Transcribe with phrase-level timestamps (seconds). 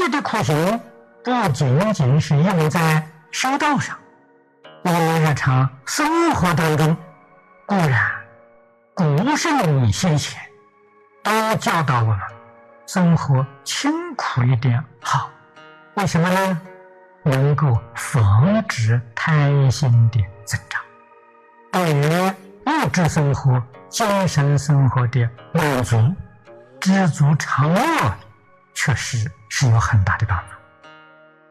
[0.00, 0.80] 这的苦行
[1.22, 3.94] 不仅仅是用在修道上，
[4.82, 6.96] 我们日常生活当中，
[7.66, 8.10] 固然
[8.94, 10.40] 古圣先贤
[11.22, 12.18] 都教导我们
[12.86, 15.28] 生活清苦一点好，
[15.96, 16.58] 为什么呢？
[17.22, 20.80] 能够防止贪心的增长，
[21.72, 26.02] 对于物质生活、精神生活的满足、
[26.80, 28.14] 知足常乐，
[28.72, 29.30] 确实
[29.60, 30.54] 是有很大的帮助。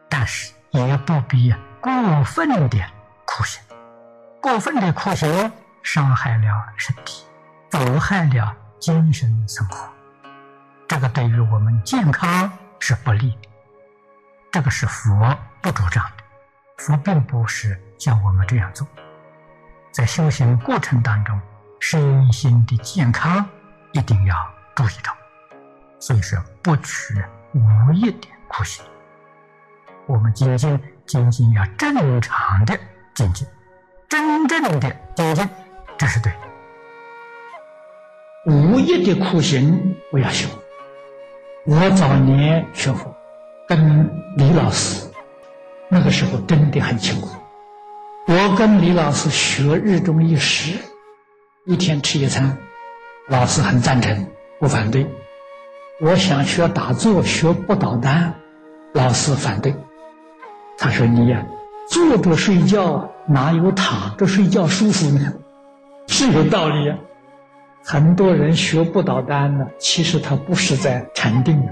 [0.08, 2.84] 但是也不必过分的
[3.24, 3.62] 苦行，
[4.42, 5.52] 过分的苦行
[5.84, 7.24] 伤害了身体，
[7.70, 9.88] 阻害了精神生活，
[10.88, 12.50] 这个对于我们健康
[12.80, 13.48] 是不利的。
[14.50, 16.24] 这个是佛不主张的，
[16.78, 18.84] 佛并不是叫我们这样做。
[19.92, 21.40] 在修行过程当中，
[21.78, 23.48] 身心的健康
[23.92, 24.34] 一定要
[24.74, 25.16] 注意到，
[26.00, 27.14] 所以说不取
[27.52, 28.84] 无益的苦行。
[30.06, 32.78] 我们精进仅仅要正常的
[33.14, 33.46] 精进，
[34.08, 35.48] 真正的精进，
[35.96, 36.38] 这是对的。
[38.46, 40.48] 无一的苦行不要修。
[41.66, 43.14] 我早年学佛。
[43.68, 45.08] 跟李老师
[45.88, 47.28] 那个时候真的很辛苦。
[48.26, 50.76] 我跟李老师学日中一食，
[51.66, 52.58] 一天吃一餐，
[53.28, 54.26] 老师很赞成，
[54.58, 55.06] 不反对。
[56.02, 58.34] 我想学打坐，学不倒单，
[58.94, 59.74] 老师反对。
[60.78, 61.44] 他说：“你呀，
[61.90, 65.34] 坐着睡觉哪有躺着睡觉舒服呢？
[66.06, 66.96] 是有道理呀。
[67.84, 71.68] 很多人学不倒单呢，其实他不是在禅定啊。”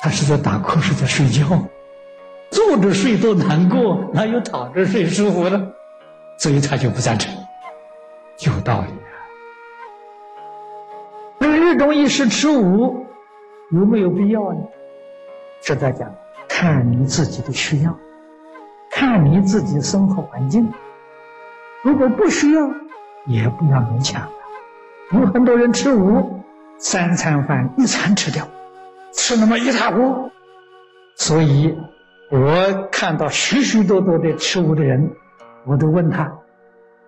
[0.00, 1.44] 他是在打瞌睡，在睡觉，
[2.50, 5.66] 坐着睡都难过，哪有躺着睡舒服呢？
[6.38, 7.34] 所以他就不赞成，
[8.46, 9.10] 有道理啊。
[11.40, 12.97] 那日中一时吃午，
[13.70, 14.60] 有没有必要呢？
[15.60, 16.14] 这在讲，
[16.48, 17.96] 看你自己的需要，
[18.90, 20.72] 看你自己生活环境。
[21.82, 22.68] 如果不需要，
[23.26, 24.28] 也不要勉强。
[25.12, 26.40] 有很多人吃五，
[26.78, 28.46] 三餐饭一餐吃掉。
[29.12, 30.30] 吃那么一塌糊，
[31.16, 31.76] 所以
[32.30, 35.10] 我看到许许多多的吃五的人，
[35.66, 36.30] 我都问他：“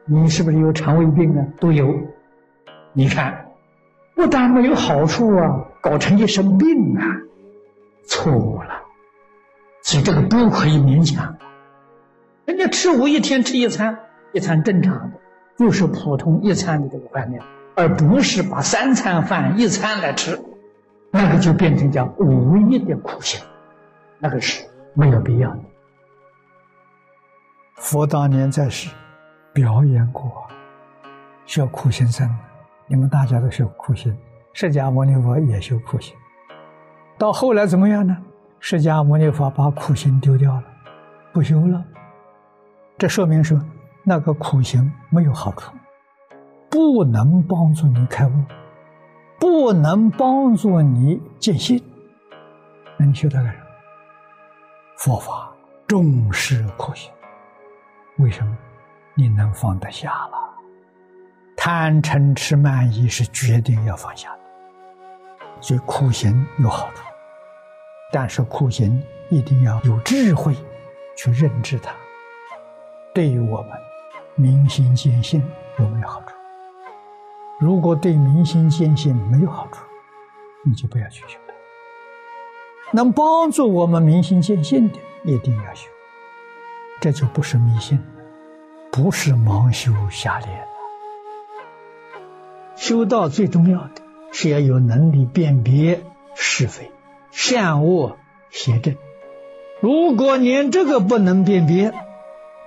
[0.07, 1.95] 你是不是有肠胃病啊？”都有。
[2.93, 3.50] 你看，
[4.21, 7.03] 不但没有好处啊，搞成一身病啊，
[8.07, 8.83] 错误了。
[9.83, 11.39] 所以这个不可以勉强。
[12.45, 13.99] 人家吃午一天吃一餐，
[14.35, 15.19] 一餐正常的，
[15.57, 20.39] 就是普通一餐的这个饭量，而不是把三餐饭一餐来吃。
[21.11, 23.41] 那个就变成叫无益的苦行，
[24.19, 25.61] 那个是没有必要的。
[27.77, 28.91] 佛当年在世
[29.55, 30.31] 表演过
[31.47, 32.29] 修苦行僧，
[32.91, 34.13] 你们大家都修苦行，
[34.53, 36.13] 释迦牟尼佛也修苦行。
[37.17, 38.17] 到后来怎么样呢？
[38.59, 40.65] 释迦牟尼佛把苦行丢掉了，
[41.33, 41.85] 不修了。
[42.99, 43.57] 这说明说
[44.03, 45.73] 那个苦行没有好处，
[46.69, 48.33] 不能帮助你开悟。
[49.39, 51.81] 不能帮助你见性，
[52.99, 53.65] 那你修它干什么？
[54.97, 55.49] 佛法
[55.87, 57.13] 重视苦行，
[58.19, 58.59] 为什么？
[59.15, 60.40] 你能放得下了？
[61.71, 64.41] 贪嗔痴慢疑是决定要放下的，
[65.61, 67.05] 所以苦行有好处，
[68.11, 70.53] 但是苦行一定要有智慧
[71.17, 71.93] 去认知它，
[73.15, 73.71] 对于我们
[74.35, 75.41] 明心见性
[75.79, 76.35] 有没有好处？
[77.61, 79.85] 如果对明心见性没有好处，
[80.67, 81.55] 你就不要去修它。
[82.91, 85.89] 能帮助我们明心见性的，一定要修。
[87.01, 88.05] 这就不是迷信，
[88.91, 90.70] 不是盲修瞎练。
[92.81, 93.91] 修道最重要的
[94.33, 96.01] 是要有能力辨别
[96.35, 96.91] 是非、
[97.31, 98.17] 善恶、
[98.49, 98.97] 邪正。
[99.81, 101.93] 如果连这个不能辨别，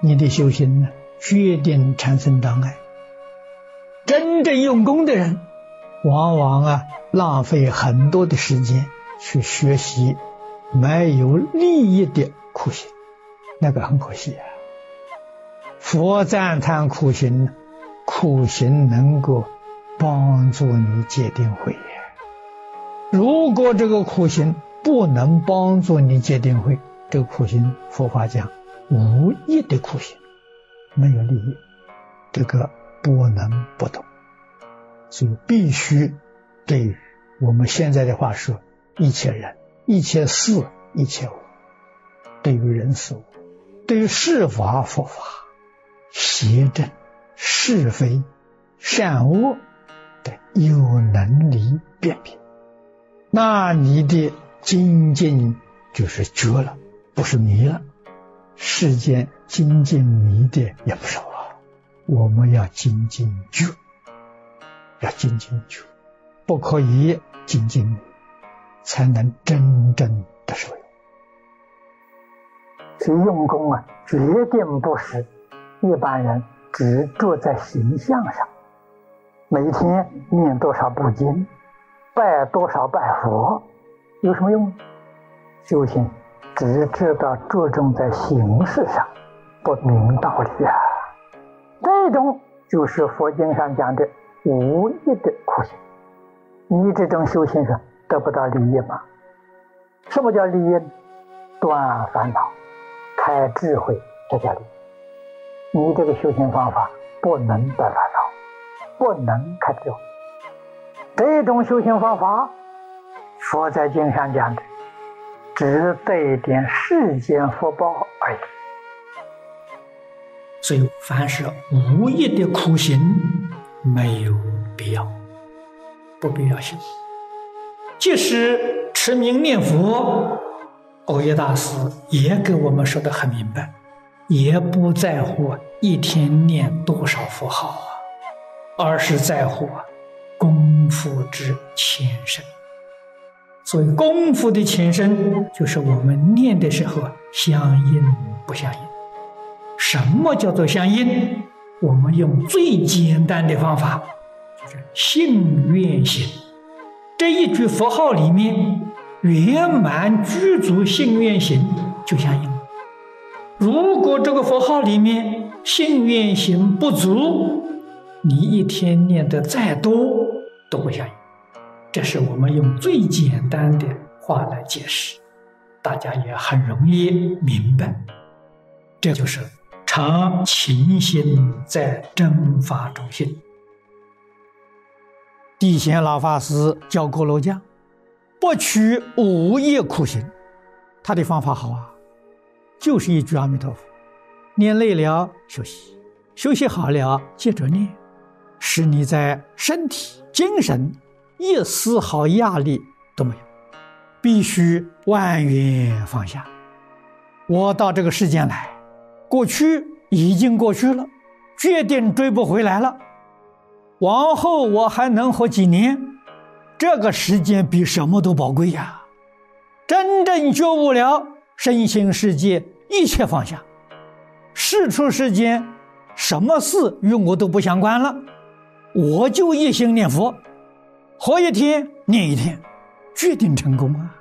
[0.02, 0.90] 你的修行呢，
[1.20, 2.76] 决定产生障碍。
[4.06, 5.40] 真正用功的人，
[6.06, 8.86] 往往啊浪费很多的时间
[9.20, 10.16] 去学习
[10.72, 12.88] 没有利益的苦行，
[13.60, 14.46] 那个很可惜啊。
[15.80, 17.50] 佛赞叹苦行，
[18.06, 19.46] 苦行能够
[20.00, 21.76] 帮助你戒定慧。
[23.12, 26.80] 如果这个苦行不能帮助你戒定慧，
[27.10, 28.50] 这个苦行佛法讲
[28.90, 30.18] 无益的苦行，
[30.94, 31.58] 没有利益，
[32.32, 32.70] 这个。
[33.06, 34.06] 不能不懂，
[35.10, 36.16] 所以必须
[36.66, 36.96] 对于
[37.42, 38.62] 我们现在的话说，
[38.98, 40.64] 一切人、一切事、
[40.94, 41.34] 一切物，
[42.44, 43.26] 对于人事物，
[43.88, 45.22] 对于是法、佛法、
[46.14, 46.92] 邪正、
[47.36, 48.24] 是非、
[48.80, 49.58] 善恶
[50.54, 52.38] 有能力辨别，
[53.32, 54.32] 那你的
[54.62, 55.58] 精进
[55.94, 56.78] 就是绝了，
[57.16, 57.82] 不是迷了。
[58.56, 61.58] 世间精进迷的也不少啊，
[62.06, 63.66] 我们要精进绝，
[65.00, 65.84] 要精进绝，
[66.46, 67.98] 不可以精进迷，
[68.84, 70.84] 才能真正的受用。
[73.00, 74.18] 所以用功啊，决
[74.52, 75.26] 定不是
[75.82, 78.48] 一般人只着在形象上，
[79.54, 81.46] 每天念多少部经，
[82.16, 83.62] 拜多少拜佛，
[84.22, 84.74] 有什么用？
[85.62, 86.10] 修行
[86.56, 89.06] 只知道着重在形式上，
[89.64, 90.74] 不明道理啊！
[91.84, 94.10] 这种就是佛经上讲的
[94.44, 95.78] 无益的苦行。
[96.68, 99.04] 你这种修行是得不到利益吗？
[100.10, 100.82] 什么叫利益？
[101.62, 102.42] 断烦恼。
[103.20, 104.02] 开智慧，
[104.32, 105.78] 这叫利益。
[105.78, 106.90] 你这个修行方法
[107.22, 108.23] 不能得烦恼，
[109.04, 109.98] 不能开智慧。
[111.18, 112.50] 这种修行方法，
[113.38, 114.62] 佛在经上讲的，
[115.54, 118.38] 只得一点世间福报而已。
[120.62, 122.98] 所以，凡是无益的苦行，
[123.82, 124.34] 没有
[124.78, 125.06] 必要，
[126.22, 126.80] 不必要行。
[128.00, 130.40] 即使持名念佛。
[131.08, 131.76] 欧耶大师
[132.08, 133.74] 也给我们说的很明白，
[134.30, 137.93] 也不在乎一天念多少佛号啊，
[138.78, 139.70] 而是在乎
[140.38, 142.44] 功夫之前身。
[143.64, 148.04] 所以功夫的前身，就是我们念的时候相应
[148.46, 148.80] 不相应。
[149.78, 151.44] 什么叫做相应？
[151.82, 154.04] 我们用最简单的方法，
[154.62, 156.28] 就是信愿行
[157.18, 158.82] 这一句佛号里面。
[159.24, 161.66] 圆满具足信愿行
[162.06, 162.50] 就相应。
[163.58, 167.73] 如果这个佛号里面信愿行不足，
[168.24, 170.26] 你一天念的再多
[170.72, 171.14] 都不相应。
[171.92, 173.86] 这是我们用最简单的
[174.20, 175.20] 话来解释，
[175.82, 178.02] 大家也很容易明白。
[179.02, 179.42] 这就是
[179.86, 183.42] 常勤心在真法中心。
[185.60, 187.62] 地贤老法师教过罗匠。
[188.40, 190.22] 不取无业苦行，
[191.02, 191.94] 他的方法好啊，
[192.78, 193.86] 就是一句阿弥陀佛，
[194.56, 195.98] 念累了休息，
[196.36, 197.88] 休息好了接着念，
[198.66, 200.90] 使你在身体、精神
[201.38, 202.82] 一丝毫压力
[203.14, 203.42] 都没有，
[204.22, 206.46] 必须万缘放下。
[207.46, 208.70] 我到这个世间来，
[209.28, 211.06] 过去已经过去了，
[211.60, 212.98] 决定追不回来了，
[214.00, 216.02] 往后我还能活几年？
[216.78, 219.02] 这个时间比什么都宝贵呀！
[219.86, 221.28] 真正觉悟了
[221.58, 223.62] 身心世界一切放下，
[224.54, 225.68] 世出世间
[226.16, 228.16] 什么事与我都不相关了，
[228.94, 230.36] 我就一心念佛，
[231.18, 232.60] 活一天念一天，
[233.16, 234.13] 决定成功啊！